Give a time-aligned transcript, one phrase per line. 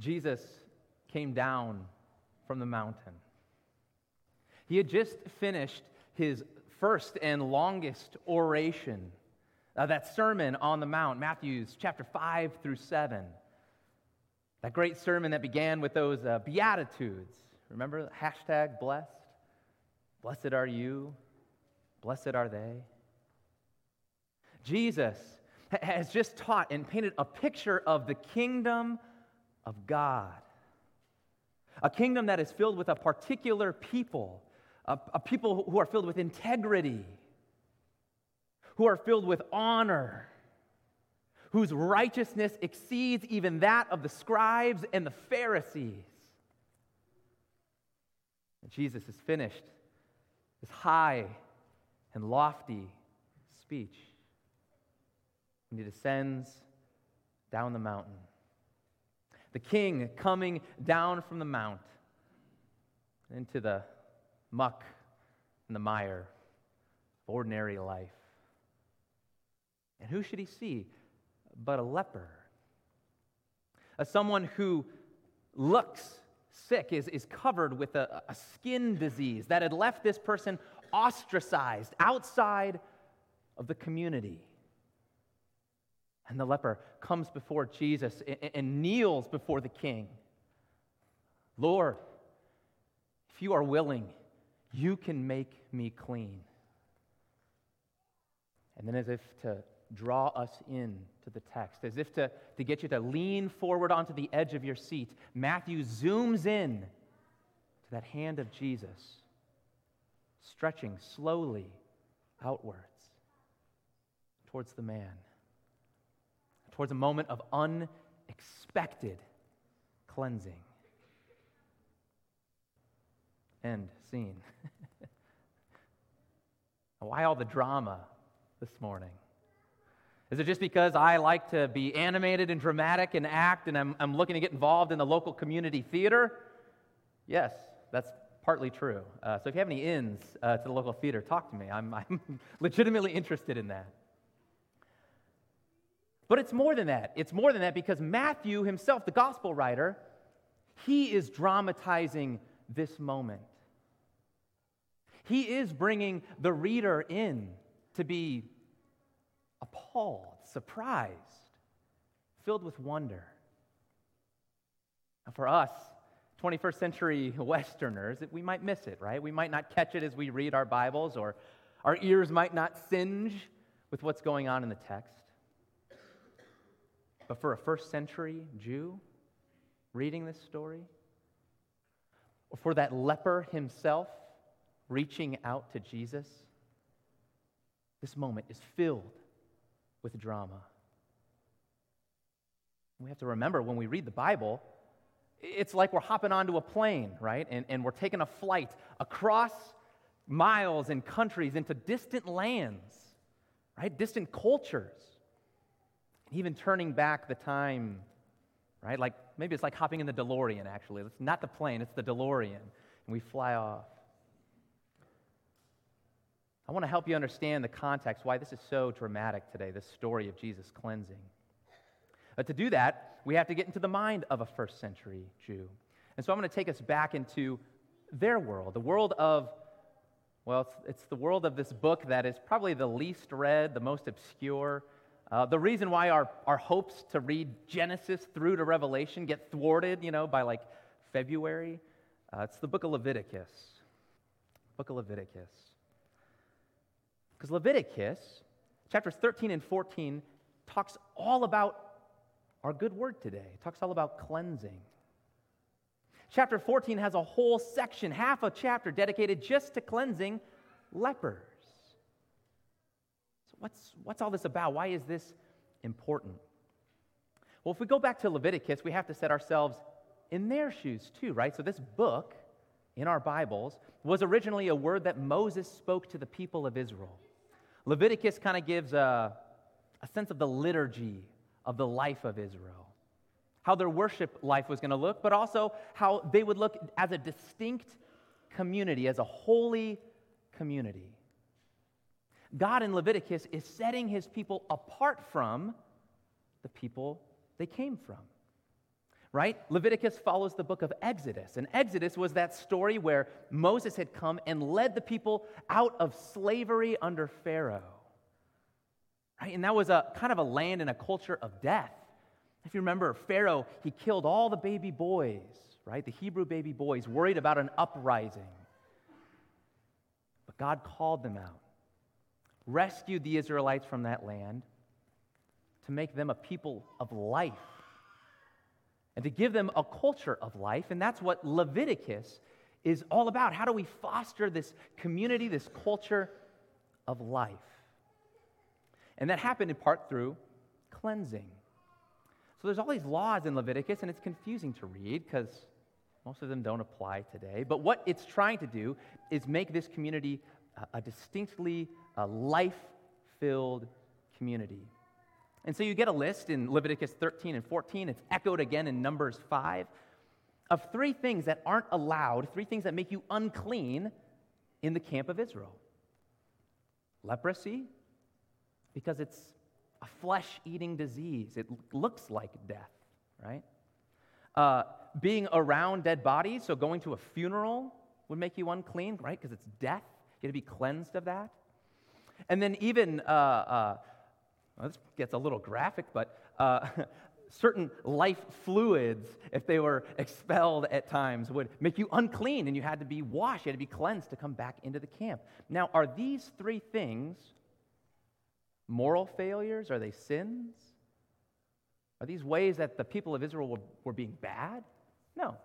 [0.00, 0.40] Jesus
[1.12, 1.84] came down
[2.46, 3.12] from the mountain.
[4.66, 5.82] He had just finished
[6.14, 6.42] his
[6.78, 9.12] first and longest oration,
[9.76, 13.22] uh, that Sermon on the Mount, Matthew's chapter 5 through 7.
[14.62, 17.34] That great sermon that began with those uh, Beatitudes.
[17.68, 18.10] Remember?
[18.20, 19.10] Hashtag blessed.
[20.22, 21.14] Blessed are you.
[22.00, 22.82] Blessed are they.
[24.64, 25.16] Jesus
[25.82, 28.98] has just taught and painted a picture of the kingdom
[29.70, 30.34] of God.
[31.82, 34.42] A kingdom that is filled with a particular people,
[34.84, 37.06] a, a people who are filled with integrity,
[38.74, 40.28] who are filled with honor,
[41.52, 46.04] whose righteousness exceeds even that of the scribes and the Pharisees.
[48.62, 49.62] And Jesus has finished
[50.60, 51.26] this high
[52.14, 52.90] and lofty
[53.62, 53.96] speech.
[55.70, 56.50] And he descends
[57.52, 58.14] down the mountain.
[59.52, 61.80] The king coming down from the mount
[63.34, 63.82] into the
[64.50, 64.84] muck
[65.68, 66.28] and the mire
[67.28, 68.10] of ordinary life.
[70.00, 70.86] And who should he see
[71.64, 72.28] but a leper?
[73.98, 74.84] A someone who
[75.54, 76.20] looks
[76.50, 80.58] sick, is, is covered with a, a skin disease that had left this person
[80.92, 82.80] ostracized outside
[83.56, 84.40] of the community.
[86.30, 88.22] And the leper comes before Jesus
[88.54, 90.06] and, kneels before the king.
[91.58, 91.96] Lord,
[93.34, 94.08] if you are willing,
[94.72, 96.40] you can make me clean.
[98.78, 99.56] And then, as if to
[99.92, 103.90] draw us in to the text, as if to, to get you to lean forward
[103.90, 109.16] onto the edge of your seat, Matthew zooms in to that hand of Jesus,
[110.40, 111.66] stretching slowly
[112.44, 112.78] outwards
[114.52, 115.10] towards the man,
[116.80, 119.18] towards a moment of unexpected
[120.06, 120.56] cleansing.
[123.62, 124.40] End scene.
[127.00, 127.98] Why all the drama
[128.60, 129.10] this morning?
[130.30, 133.94] Is it just because I like to be animated and dramatic and act and I'm,
[134.00, 136.32] I'm looking to get involved in the local community theater?
[137.26, 137.52] Yes,
[137.92, 138.08] that's
[138.42, 139.02] partly true.
[139.22, 141.66] Uh, so if you have any ins uh, to the local theater, talk to me.
[141.70, 143.84] I'm, I'm legitimately interested in that.
[146.30, 147.12] But it's more than that.
[147.16, 149.98] It's more than that because Matthew himself, the gospel writer,
[150.86, 153.40] he is dramatizing this moment.
[155.24, 157.48] He is bringing the reader in
[157.94, 158.44] to be
[159.60, 161.10] appalled, surprised,
[162.44, 163.24] filled with wonder.
[165.26, 165.72] Now, for us,
[166.40, 169.20] 21st century Westerners, we might miss it, right?
[169.20, 171.34] We might not catch it as we read our Bibles, or
[171.84, 173.32] our ears might not singe
[173.90, 175.29] with what's going on in the text.
[177.30, 178.98] But for a first century Jew
[179.94, 180.80] reading this story,
[182.50, 184.08] or for that leper himself
[184.88, 186.26] reaching out to Jesus,
[188.00, 189.12] this moment is filled
[190.02, 190.60] with drama.
[192.98, 194.60] We have to remember when we read the Bible,
[195.40, 197.46] it's like we're hopping onto a plane, right?
[197.48, 199.52] And, and we're taking a flight across
[200.26, 202.96] miles and countries into distant lands,
[203.78, 203.96] right?
[203.96, 205.09] Distant cultures.
[206.32, 207.98] Even turning back the time,
[208.82, 208.98] right?
[208.98, 211.02] Like maybe it's like hopping in the DeLorean, actually.
[211.02, 212.46] It's not the plane, it's the DeLorean.
[212.54, 213.84] And we fly off.
[216.68, 219.86] I want to help you understand the context, why this is so dramatic today, this
[219.86, 221.16] story of Jesus cleansing.
[222.36, 225.24] But to do that, we have to get into the mind of a first century
[225.44, 225.68] Jew.
[226.16, 227.58] And so I'm going to take us back into
[228.12, 229.48] their world, the world of,
[230.44, 233.80] well, it's, it's the world of this book that is probably the least read, the
[233.80, 234.84] most obscure.
[235.30, 240.02] Uh, the reason why our, our hopes to read Genesis through to Revelation get thwarted,
[240.02, 240.60] you know, by like
[241.12, 241.78] February,
[242.32, 243.50] uh, it's the book of Leviticus.
[244.76, 245.50] Book of Leviticus.
[247.36, 248.18] Because Leviticus,
[248.90, 250.20] chapters 13 and 14,
[250.66, 251.90] talks all about
[252.64, 253.38] our good word today.
[253.38, 254.78] It talks all about cleansing.
[256.32, 260.40] Chapter 14 has a whole section, half a chapter dedicated just to cleansing
[260.92, 261.59] lepers.
[263.60, 264.72] What's, what's all this about?
[264.72, 265.34] Why is this
[265.84, 266.34] important?
[267.62, 269.76] Well, if we go back to Leviticus, we have to set ourselves
[270.30, 271.54] in their shoes too, right?
[271.54, 272.34] So, this book
[272.96, 277.18] in our Bibles was originally a word that Moses spoke to the people of Israel.
[277.84, 279.36] Leviticus kind of gives a,
[280.02, 281.22] a sense of the liturgy
[281.66, 282.86] of the life of Israel,
[283.62, 287.12] how their worship life was going to look, but also how they would look as
[287.12, 287.96] a distinct
[288.48, 289.98] community, as a holy
[290.56, 291.10] community.
[292.56, 295.74] God in Leviticus is setting his people apart from
[296.62, 297.20] the people
[297.58, 298.18] they came from.
[299.32, 299.56] right?
[299.68, 301.56] Leviticus follows the book of Exodus.
[301.56, 306.14] And Exodus was that story where Moses had come and led the people out of
[306.32, 307.82] slavery under Pharaoh.
[309.40, 309.54] Right?
[309.54, 311.92] And that was a kind of a land and a culture of death.
[312.64, 315.40] If you remember, Pharaoh, he killed all the baby boys,
[315.86, 316.04] right?
[316.04, 318.42] The Hebrew baby boys, worried about an uprising.
[320.44, 321.59] But God called them out,
[322.66, 324.62] rescued the Israelites from that land
[325.86, 327.52] to make them a people of life
[329.16, 330.86] and to give them a culture of life.
[330.90, 332.40] And that's what Leviticus
[332.84, 333.52] is all about.
[333.52, 336.30] How do we foster this community, this culture
[337.06, 337.52] of life?
[339.18, 340.36] And that happened in part through
[340.90, 341.50] cleansing.
[342.60, 345.66] So there's all these laws in Leviticus, and it's confusing to read because
[346.26, 347.64] most of them don't apply today.
[347.66, 348.96] But what it's trying to do
[349.30, 350.40] is make this community
[350.94, 352.78] a distinctly life
[353.38, 353.86] filled
[354.36, 354.86] community.
[355.64, 358.08] And so you get a list in Leviticus 13 and 14.
[358.08, 359.86] It's echoed again in Numbers 5
[360.70, 364.10] of three things that aren't allowed, three things that make you unclean
[364.82, 365.74] in the camp of Israel
[367.22, 367.84] leprosy,
[368.94, 369.38] because it's
[370.02, 372.90] a flesh eating disease, it looks like death,
[373.44, 373.62] right?
[374.54, 374.84] Uh,
[375.20, 377.92] being around dead bodies, so going to a funeral
[378.28, 379.38] would make you unclean, right?
[379.38, 380.02] Because it's death.
[380.42, 381.50] You to be cleansed of that.
[382.48, 383.96] And then even, uh, uh,
[384.76, 386.86] well, this gets a little graphic, but uh,
[387.50, 392.82] certain life fluids, if they were expelled at times, would make you unclean and you
[392.82, 395.42] had to be washed, you had to be cleansed to come back into the camp.
[395.68, 397.36] Now, are these three things
[398.88, 399.90] moral failures?
[399.90, 400.74] Are they sins?
[402.20, 404.84] Are these ways that the people of Israel were, were being bad?
[405.36, 405.56] No.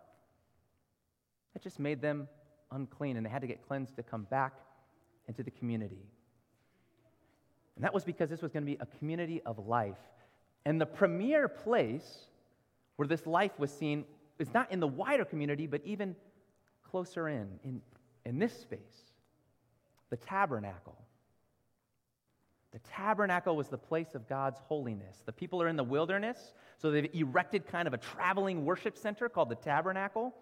[1.56, 2.28] It just made them
[2.72, 4.54] unclean, and they had to get cleansed to come back
[5.28, 6.06] into the community.
[7.76, 9.98] And that was because this was going to be a community of life.
[10.66, 12.28] And the premier place
[12.96, 14.06] where this life was seen
[14.40, 16.16] is not in the wider community, but even
[16.90, 17.82] closer in, in,
[18.26, 18.80] in this space,
[20.10, 20.98] the tabernacle.
[22.72, 25.24] The tabernacle was the place of God's holiness.
[25.26, 29.30] The people are in the wilderness, so they've erected kind of a traveling worship center
[29.30, 30.36] called the tabernacle.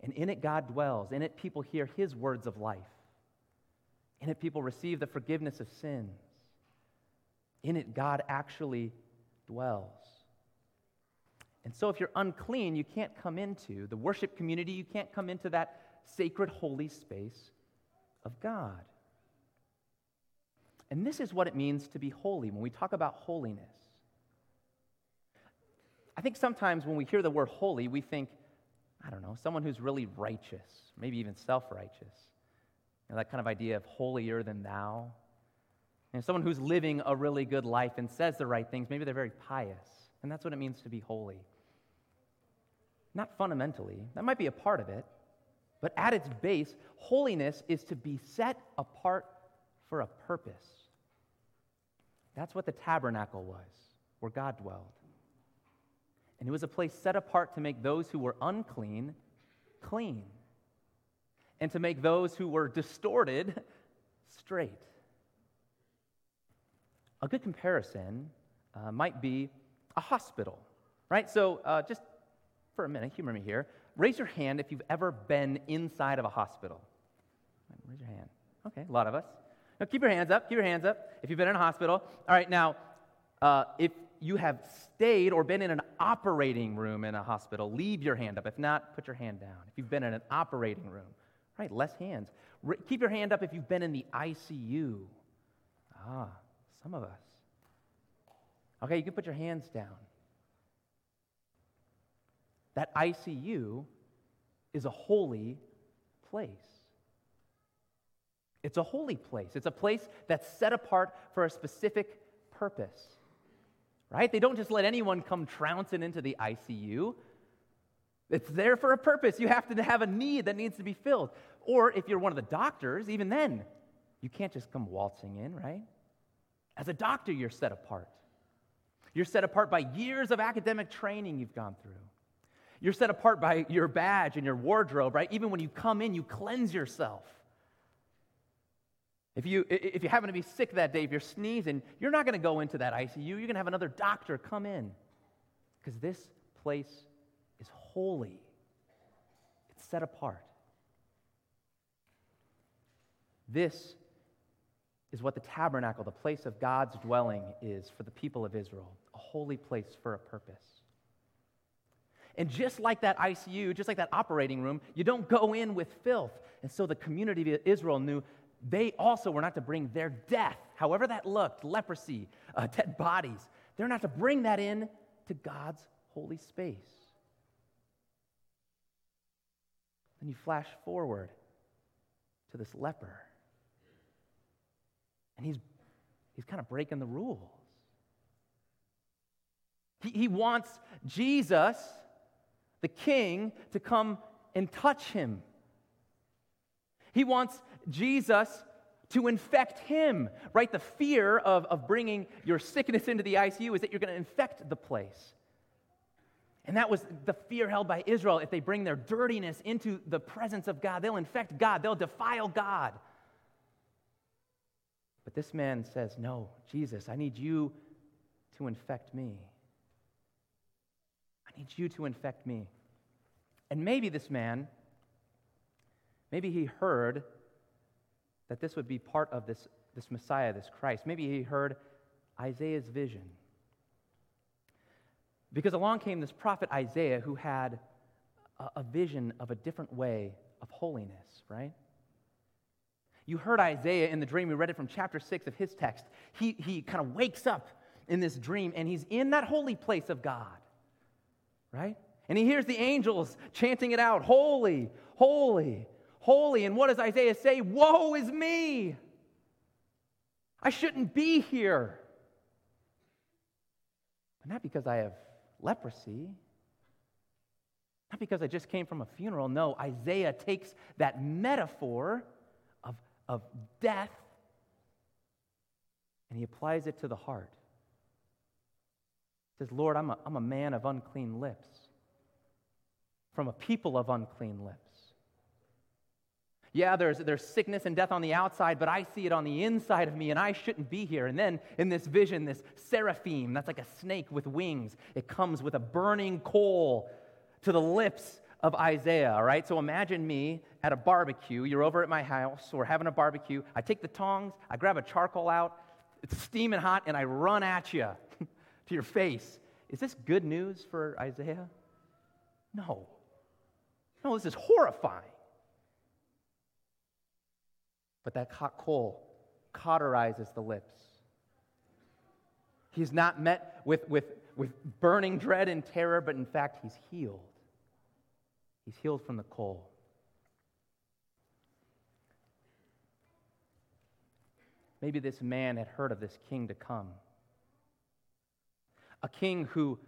[0.00, 1.12] And in it, God dwells.
[1.12, 2.78] In it, people hear his words of life.
[4.20, 6.20] In it, people receive the forgiveness of sins.
[7.62, 8.92] In it, God actually
[9.46, 9.90] dwells.
[11.64, 15.28] And so, if you're unclean, you can't come into the worship community, you can't come
[15.28, 17.50] into that sacred, holy space
[18.24, 18.80] of God.
[20.90, 23.72] And this is what it means to be holy when we talk about holiness.
[26.16, 28.28] I think sometimes when we hear the word holy, we think,
[29.04, 32.14] I don't know, someone who's really righteous, maybe even self righteous.
[33.08, 35.12] You know, that kind of idea of holier than thou.
[36.12, 39.14] And someone who's living a really good life and says the right things, maybe they're
[39.14, 39.86] very pious.
[40.22, 41.40] And that's what it means to be holy.
[43.14, 45.04] Not fundamentally, that might be a part of it,
[45.80, 49.26] but at its base, holiness is to be set apart
[49.88, 50.88] for a purpose.
[52.34, 54.92] That's what the tabernacle was, where God dwelled.
[56.38, 59.14] And it was a place set apart to make those who were unclean
[59.80, 60.22] clean,
[61.60, 63.60] and to make those who were distorted
[64.38, 64.70] straight.
[67.22, 68.30] A good comparison
[68.74, 69.50] uh, might be
[69.96, 70.58] a hospital,
[71.08, 71.30] right?
[71.30, 72.02] So, uh, just
[72.74, 73.66] for a minute, humor me here.
[73.96, 76.80] Raise your hand if you've ever been inside of a hospital.
[77.88, 78.28] Raise your hand.
[78.66, 79.24] Okay, a lot of us.
[79.80, 80.48] Now, keep your hands up.
[80.48, 82.02] Keep your hands up if you've been in a hospital.
[82.28, 82.76] All right, now,
[83.40, 84.60] uh, if you have
[84.94, 88.46] stayed or been in an operating room in a hospital, leave your hand up.
[88.46, 89.56] If not, put your hand down.
[89.68, 91.06] If you've been in an operating room,
[91.58, 92.28] right, less hands.
[92.88, 95.00] Keep your hand up if you've been in the ICU.
[96.08, 96.28] Ah,
[96.82, 97.20] some of us.
[98.82, 99.86] Okay, you can put your hands down.
[102.74, 103.84] That ICU
[104.74, 105.58] is a holy
[106.30, 106.48] place.
[108.62, 109.50] It's a holy place.
[109.54, 112.18] It's a place that's set apart for a specific
[112.50, 113.16] purpose.
[114.10, 114.30] Right?
[114.30, 117.14] They don't just let anyone come trouncing into the ICU.
[118.28, 119.38] It's there for a purpose.
[119.38, 121.30] You have to have a need that needs to be filled.
[121.60, 123.64] Or if you're one of the doctors, even then,
[124.20, 125.82] you can't just come waltzing in, right?
[126.76, 128.08] As a doctor, you're set apart.
[129.14, 131.92] You're set apart by years of academic training you've gone through.
[132.80, 135.28] You're set apart by your badge and your wardrobe, right?
[135.30, 137.22] Even when you come in, you cleanse yourself.
[139.34, 142.24] If you, if you happen to be sick that day, if you're sneezing, you're not
[142.24, 143.26] going to go into that ICU.
[143.26, 144.90] You're going to have another doctor come in
[145.80, 146.18] because this
[146.62, 146.90] place
[147.96, 148.38] holy,
[149.70, 150.44] it's set apart.
[153.48, 153.94] This
[155.12, 158.92] is what the tabernacle, the place of God's dwelling, is for the people of Israel
[159.14, 160.82] a holy place for a purpose.
[162.36, 165.88] And just like that ICU, just like that operating room, you don't go in with
[166.04, 166.32] filth.
[166.62, 168.22] And so the community of Israel knew
[168.68, 173.40] they also were not to bring their death, however that looked, leprosy, uh, dead bodies,
[173.78, 174.86] they're not to bring that in
[175.28, 175.80] to God's
[176.12, 176.95] holy space.
[180.20, 181.30] Then you flash forward
[182.52, 183.20] to this leper.
[185.36, 185.56] And he's,
[186.34, 187.50] he's kind of breaking the rules.
[190.00, 190.70] He, he wants
[191.06, 191.76] Jesus,
[192.80, 194.18] the king, to come
[194.54, 195.42] and touch him.
[197.12, 198.48] He wants Jesus
[199.10, 200.70] to infect him, right?
[200.70, 204.16] The fear of, of bringing your sickness into the ICU is that you're going to
[204.16, 205.34] infect the place.
[206.66, 208.38] And that was the fear held by Israel.
[208.38, 212.48] If they bring their dirtiness into the presence of God, they'll infect God, they'll defile
[212.48, 212.92] God.
[215.24, 217.72] But this man says, No, Jesus, I need you
[218.58, 219.38] to infect me.
[221.46, 222.66] I need you to infect me.
[223.70, 224.68] And maybe this man,
[226.32, 227.22] maybe he heard
[228.48, 231.06] that this would be part of this, this Messiah, this Christ.
[231.06, 231.76] Maybe he heard
[232.40, 233.22] Isaiah's vision.
[235.52, 237.78] Because along came this prophet Isaiah who had
[238.58, 241.72] a, a vision of a different way of holiness, right?
[243.26, 244.48] You heard Isaiah in the dream.
[244.48, 246.04] We read it from chapter 6 of his text.
[246.32, 247.68] He, he kind of wakes up
[248.08, 250.46] in this dream and he's in that holy place of God,
[251.72, 251.96] right?
[252.28, 255.88] And he hears the angels chanting it out Holy, holy,
[256.20, 256.64] holy.
[256.64, 257.60] And what does Isaiah say?
[257.60, 258.96] Woe is me!
[260.62, 262.00] I shouldn't be here.
[264.40, 265.12] But not because I have
[265.66, 266.30] leprosy,
[268.10, 269.48] not because I just came from a funeral.
[269.48, 272.24] No, Isaiah takes that metaphor
[272.84, 272.94] of,
[273.28, 273.42] of
[273.80, 274.10] death
[276.30, 277.50] and he applies it to the heart.
[279.50, 281.68] He says, Lord, I'm a, I'm a man of unclean lips,
[283.34, 284.85] from a people of unclean lips.
[286.76, 289.64] Yeah, there's, there's sickness and death on the outside, but I see it on the
[289.64, 291.24] inside of me, and I shouldn't be here.
[291.26, 295.62] And then in this vision, this seraphim, that's like a snake with wings, it comes
[295.62, 297.08] with a burning coal
[297.62, 299.66] to the lips of Isaiah, all right?
[299.66, 301.64] So imagine me at a barbecue.
[301.64, 303.62] You're over at my house, we're having a barbecue.
[303.74, 305.78] I take the tongs, I grab a charcoal out,
[306.22, 309.60] it's steaming hot, and I run at you to your face.
[309.88, 311.70] Is this good news for Isaiah?
[312.74, 313.08] No.
[314.22, 315.30] No, this is horrifying.
[318.26, 319.22] But that hot coal
[319.72, 321.04] cauterizes the lips.
[322.90, 324.24] He's not met with, with,
[324.56, 327.38] with burning dread and terror, but in fact, he's healed.
[328.84, 329.88] He's healed from the coal.
[335.00, 337.10] Maybe this man had heard of this king to come.
[339.22, 340.00] A king who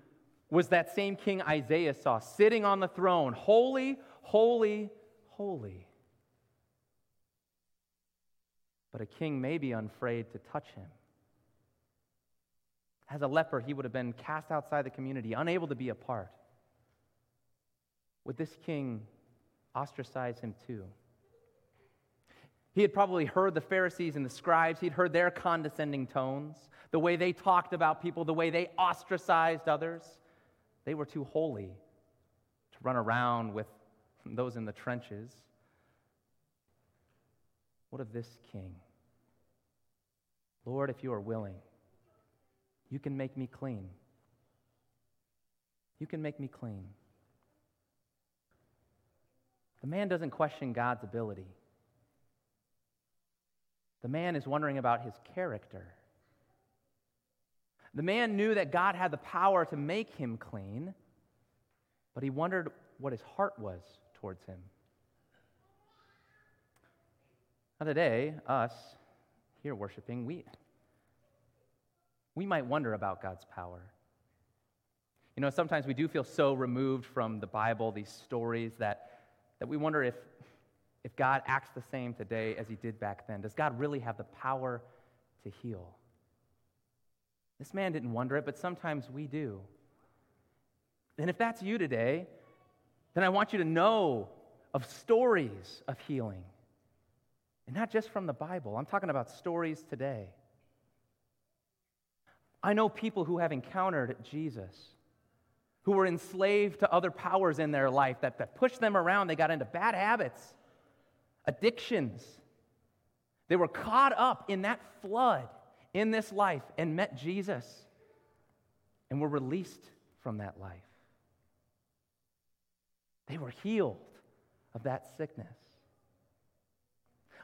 [0.50, 4.90] was that same king Isaiah saw sitting on the throne, holy, holy,
[5.28, 5.87] holy.
[8.92, 10.86] But a king may be unafraid to touch him.
[13.10, 15.94] As a leper, he would have been cast outside the community, unable to be a
[15.94, 16.30] part.
[18.24, 19.06] Would this king
[19.74, 20.84] ostracize him too?
[22.72, 24.80] He had probably heard the Pharisees and the scribes.
[24.80, 29.68] He'd heard their condescending tones, the way they talked about people, the way they ostracized
[29.68, 30.02] others.
[30.84, 31.72] They were too holy
[32.72, 33.66] to run around with
[34.24, 35.32] those in the trenches.
[37.90, 38.74] What of this king?
[40.64, 41.54] Lord, if you are willing,
[42.90, 43.88] you can make me clean.
[45.98, 46.84] You can make me clean.
[49.80, 51.46] The man doesn't question God's ability.
[54.02, 55.86] The man is wondering about his character.
[57.94, 60.94] The man knew that God had the power to make him clean,
[62.14, 63.80] but he wondered what his heart was
[64.14, 64.58] towards him.
[67.80, 68.72] Now, today, us
[69.62, 70.44] here worshiping, we,
[72.34, 73.82] we might wonder about God's power.
[75.36, 79.20] You know, sometimes we do feel so removed from the Bible, these stories, that,
[79.60, 80.16] that we wonder if,
[81.04, 83.42] if God acts the same today as he did back then.
[83.42, 84.82] Does God really have the power
[85.44, 85.94] to heal?
[87.60, 89.60] This man didn't wonder it, but sometimes we do.
[91.16, 92.26] And if that's you today,
[93.14, 94.28] then I want you to know
[94.74, 96.42] of stories of healing.
[97.68, 100.30] And not just from the Bible, I'm talking about stories today.
[102.62, 104.74] I know people who have encountered Jesus,
[105.82, 109.26] who were enslaved to other powers in their life that, that pushed them around.
[109.26, 110.54] They got into bad habits,
[111.44, 112.26] addictions.
[113.48, 115.46] They were caught up in that flood
[115.92, 117.84] in this life and met Jesus
[119.10, 119.90] and were released
[120.22, 120.72] from that life.
[123.26, 123.98] They were healed
[124.74, 125.67] of that sickness.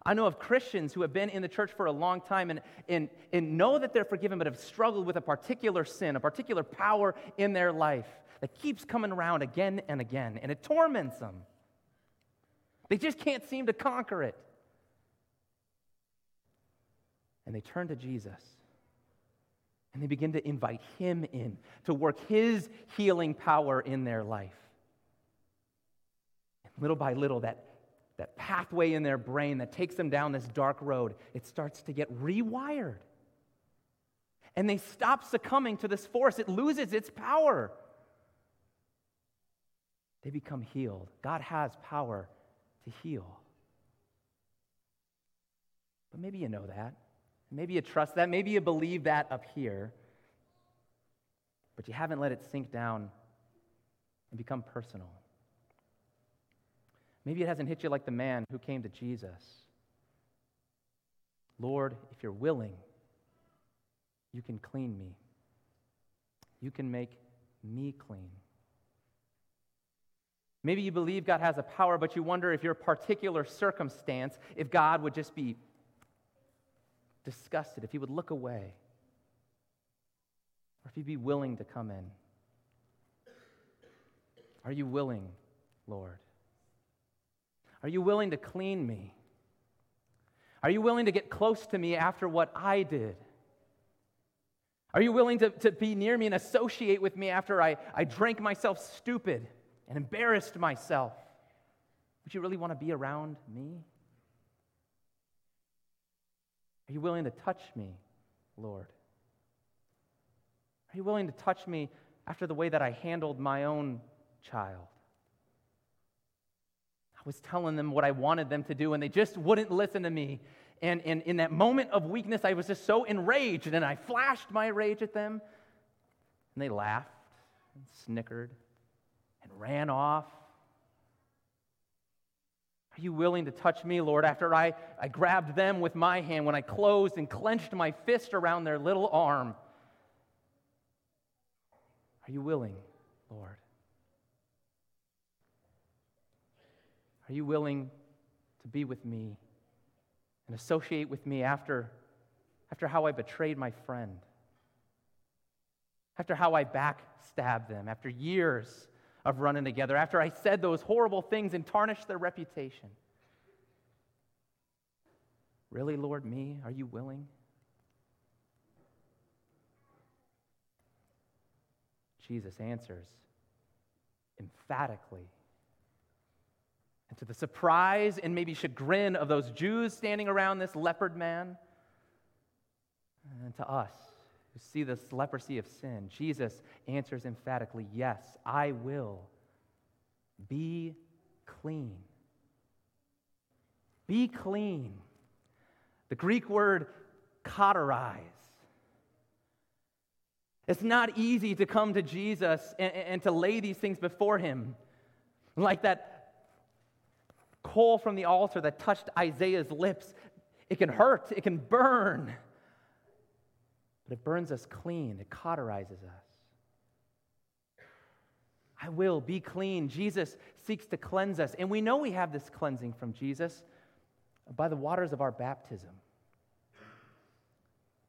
[0.06, 2.60] I know of Christians who have been in the church for a long time and,
[2.88, 6.62] and, and know that they're forgiven, but have struggled with a particular sin, a particular
[6.62, 8.06] power in their life
[8.40, 11.34] that keeps coming around again and again, and it torments them.
[12.90, 14.36] They just can't seem to conquer it.
[17.46, 18.40] And they turn to Jesus.
[19.94, 24.56] And they begin to invite him in to work his healing power in their life.
[26.64, 27.64] And little by little, that,
[28.16, 31.92] that pathway in their brain that takes them down this dark road, it starts to
[31.92, 32.96] get rewired.
[34.56, 37.72] And they stop succumbing to this force, it loses its power.
[40.22, 41.10] They become healed.
[41.22, 42.28] God has power
[42.84, 43.40] to heal.
[46.10, 46.94] But maybe you know that.
[47.50, 48.28] Maybe you trust that.
[48.28, 49.92] Maybe you believe that up here.
[51.76, 53.10] But you haven't let it sink down
[54.30, 55.10] and become personal.
[57.24, 59.42] Maybe it hasn't hit you like the man who came to Jesus.
[61.58, 62.74] Lord, if you're willing,
[64.32, 65.16] you can clean me.
[66.60, 67.18] You can make
[67.62, 68.30] me clean.
[70.62, 74.70] Maybe you believe God has a power, but you wonder if your particular circumstance, if
[74.70, 75.56] God would just be
[77.24, 78.72] disgusted, if he would look away,
[80.84, 82.04] or if he'd be willing to come in.
[84.64, 85.28] Are you willing,
[85.86, 86.18] Lord?
[87.84, 89.14] Are you willing to clean me?
[90.64, 93.16] Are you willing to get close to me after what I did?
[94.92, 98.02] Are you willing to, to be near me and associate with me after I, I
[98.02, 99.46] drank myself stupid?
[99.88, 101.12] and embarrassed myself.
[102.24, 103.84] Would you really want to be around me?
[106.88, 107.96] Are you willing to touch me,
[108.56, 108.86] Lord?
[110.92, 111.90] Are you willing to touch me
[112.26, 114.00] after the way that I handled my own
[114.42, 114.86] child?
[117.24, 120.10] Was telling them what I wanted them to do, and they just wouldn't listen to
[120.10, 120.40] me.
[120.82, 124.50] And, and in that moment of weakness, I was just so enraged, and I flashed
[124.50, 125.40] my rage at them,
[126.54, 127.08] and they laughed
[127.74, 128.50] and snickered
[129.42, 130.26] and ran off?
[132.96, 136.46] Are you willing to touch me, Lord, after I, I grabbed them with my hand
[136.46, 139.54] when I closed and clenched my fist around their little arm?
[142.26, 142.76] Are you willing,
[143.30, 143.56] Lord?
[147.28, 147.90] Are you willing
[148.62, 149.36] to be with me
[150.46, 151.90] and associate with me after,
[152.70, 154.18] after how I betrayed my friend?
[156.18, 158.88] After how I backstabbed them, after years
[159.24, 162.90] of running together after I said those horrible things and tarnished their reputation.
[165.70, 166.60] Really, Lord, me?
[166.64, 167.26] Are you willing?
[172.26, 173.06] Jesus answers
[174.38, 175.28] emphatically.
[177.14, 181.56] And to the surprise and maybe chagrin of those Jews standing around this leopard man,
[183.44, 183.92] and to us,
[184.52, 189.20] who see this leprosy of sin, Jesus answers emphatically, Yes, I will.
[190.48, 190.96] Be
[191.46, 191.94] clean.
[194.08, 194.94] Be clean.
[196.08, 196.88] The Greek word
[197.44, 198.18] cauterize.
[200.66, 204.74] It's not easy to come to Jesus and, and, to lay these things before him.
[205.54, 206.13] Like that
[207.64, 210.14] coal from the altar that touched Isaiah's lips.
[210.70, 212.34] It can hurt, it can burn
[214.06, 216.24] but it burns us clean, it cauterizes us.
[218.80, 219.88] I will be clean.
[219.88, 221.54] Jesus seeks to cleanse us.
[221.58, 223.62] And we know we have this cleansing from Jesus
[224.56, 225.88] by the waters of our baptism.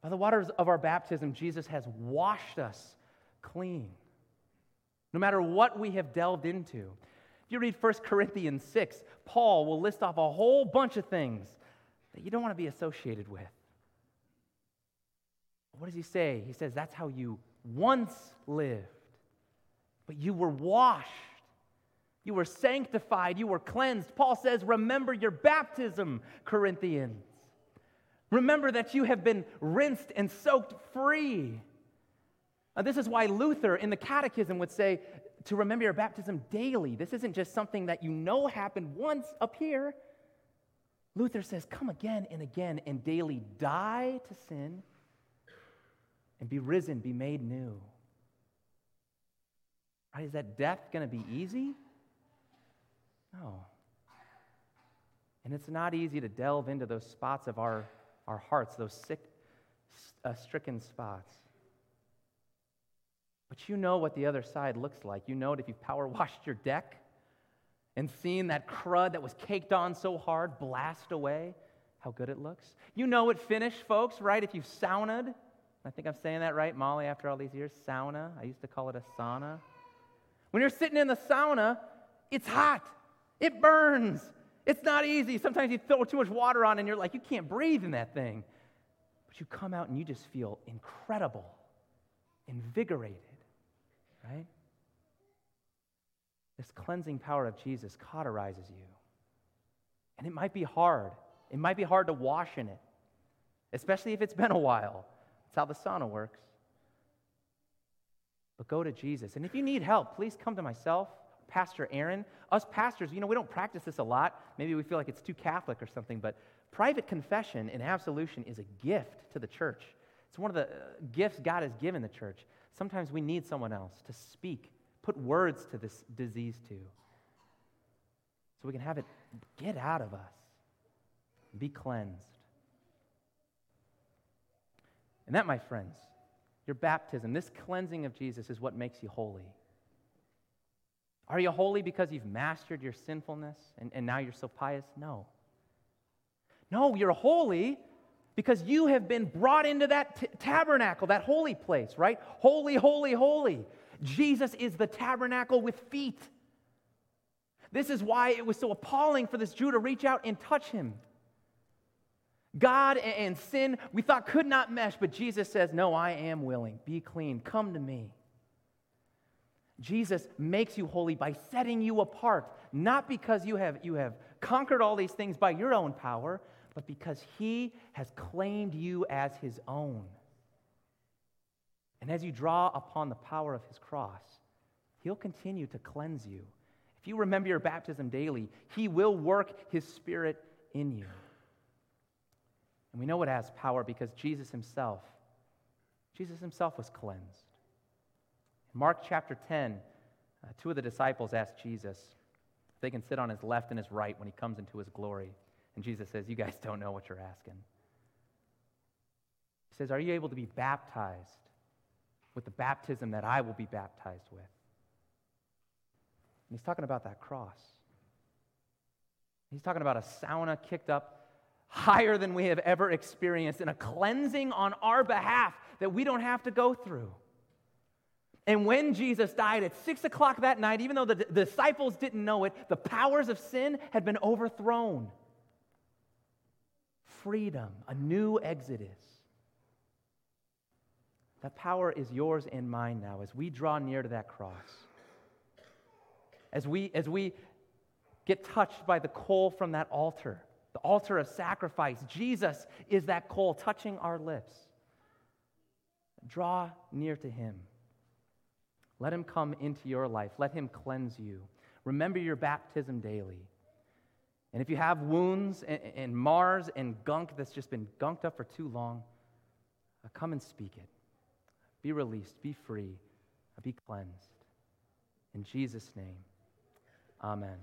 [0.02, 2.94] By the waters of our baptism, Jesus has washed us
[3.40, 3.88] clean.
[5.14, 6.90] No matter what we have delved into.
[7.46, 11.48] If you read 1 Corinthians 6, Paul will list off a whole bunch of things
[12.14, 13.42] that you don't want to be associated with.
[15.78, 16.42] What does he say?
[16.44, 17.38] He says, That's how you
[17.74, 18.12] once
[18.48, 18.86] lived.
[20.08, 21.08] But you were washed,
[22.24, 24.14] you were sanctified, you were cleansed.
[24.16, 27.22] Paul says, Remember your baptism, Corinthians.
[28.30, 31.60] Remember that you have been rinsed and soaked free.
[32.74, 35.00] Now, this is why Luther in the Catechism would say
[35.46, 36.96] to remember your baptism daily.
[36.96, 39.94] This isn't just something that you know happened once up here.
[41.14, 44.82] Luther says, Come again and again and daily die to sin
[46.40, 47.80] and be risen, be made new.
[50.14, 50.24] Right?
[50.24, 51.74] Is that death going to be easy?
[53.32, 53.64] No.
[55.44, 57.88] And it's not easy to delve into those spots of our,
[58.26, 59.20] our hearts, those sick,
[60.24, 61.36] uh, stricken spots.
[63.56, 65.22] But you know what the other side looks like.
[65.26, 66.96] You know it if you've power washed your deck.
[67.96, 71.54] and seeing that crud that was caked on so hard blast away,
[72.00, 72.68] how good it looks.
[72.94, 74.44] You know it Finnish, folks, right?
[74.44, 75.34] If you've sauna'd,
[75.84, 78.30] I think I'm saying that right, Molly, after all these years, sauna.
[78.38, 79.58] I used to call it a sauna.
[80.50, 81.78] When you're sitting in the sauna,
[82.30, 82.86] it's hot,
[83.40, 84.20] it burns,
[84.66, 85.38] it's not easy.
[85.38, 88.14] Sometimes you throw too much water on and you're like, you can't breathe in that
[88.14, 88.44] thing.
[89.28, 91.46] But you come out and you just feel incredible,
[92.48, 93.16] invigorated,
[94.30, 94.46] right?
[96.56, 98.86] This cleansing power of Jesus cauterizes you.
[100.18, 101.12] And it might be hard.
[101.50, 102.78] It might be hard to wash in it,
[103.72, 105.06] especially if it's been a while.
[105.44, 106.40] That's how the sauna works.
[108.56, 109.36] But go to Jesus.
[109.36, 111.08] And if you need help, please come to myself,
[111.46, 112.24] Pastor Aaron.
[112.50, 114.40] Us pastors, you know, we don't practice this a lot.
[114.58, 116.36] Maybe we feel like it's too Catholic or something, but
[116.70, 119.82] private confession and absolution is a gift to the church.
[120.30, 122.44] It's one of the uh, gifts God has given the church.
[122.76, 124.70] Sometimes we need someone else to speak,
[125.02, 126.74] put words to this disease to,
[128.60, 129.04] so we can have it
[129.56, 130.32] get out of us,
[131.58, 132.12] be cleansed.
[135.26, 135.96] And that, my friends,
[136.66, 139.46] your baptism, this cleansing of Jesus is what makes you holy.
[141.28, 144.84] Are you holy because you've mastered your sinfulness and, and now you're so pious?
[144.96, 145.26] No.
[146.70, 147.78] No, you're holy
[148.36, 152.20] because you have been brought into that t- tabernacle, that holy place, right?
[152.38, 153.64] Holy, holy, holy.
[154.02, 156.20] Jesus is the tabernacle with feet.
[157.72, 160.70] This is why it was so appalling for this Jew to reach out and touch
[160.70, 160.94] him.
[162.58, 166.78] God and sin, we thought could not mesh, but Jesus says, No, I am willing.
[166.84, 167.40] Be clean.
[167.40, 168.10] Come to me.
[169.80, 174.80] Jesus makes you holy by setting you apart, not because you have, you have conquered
[174.80, 176.40] all these things by your own power,
[176.76, 180.04] but because he has claimed you as his own.
[182.02, 184.20] And as you draw upon the power of his cross,
[185.00, 186.40] he'll continue to cleanse you.
[187.00, 190.36] If you remember your baptism daily, he will work his spirit
[190.74, 191.06] in you.
[192.92, 195.00] And we know it has power because Jesus himself,
[196.14, 197.46] Jesus himself was cleansed.
[198.74, 199.78] In Mark chapter 10,
[200.44, 203.78] uh, two of the disciples asked Jesus if they can sit on his left and
[203.78, 205.30] his right when he comes into his glory.
[205.76, 207.54] And Jesus says, You guys don't know what you're asking.
[209.68, 211.30] He says, Are you able to be baptized
[212.34, 214.40] with the baptism that I will be baptized with?
[216.48, 217.58] And he's talking about that cross.
[219.52, 221.28] He's talking about a sauna kicked up
[221.68, 226.20] higher than we have ever experienced and a cleansing on our behalf that we don't
[226.20, 227.12] have to go through.
[228.46, 232.44] And when Jesus died at six o'clock that night, even though the, disciples didn't know
[232.44, 235.08] it, the powers of sin had been overthrown.
[237.22, 238.98] Freedom, a new exodus.
[241.42, 244.52] That power is yours and mine now as we draw near to that cross.
[246.52, 247.34] As we, as we
[248.24, 250.40] get touched by the coal from that altar
[250.76, 252.04] the altar of sacrifice.
[252.06, 254.54] Jesus is that coal touching our lips.
[256.28, 257.54] Draw near to him.
[259.00, 260.32] Let him come into your life.
[260.36, 261.40] Let him cleanse you.
[261.86, 263.48] Remember your baptism daily.
[264.52, 268.36] And if you have wounds and, and mars and gunk that's just been gunked up
[268.36, 269.02] for too long,
[270.04, 270.88] uh, come and speak it.
[271.82, 272.98] Be released, be free,
[273.62, 274.30] be cleansed.
[275.34, 276.16] In Jesus' name,
[277.22, 277.58] amen.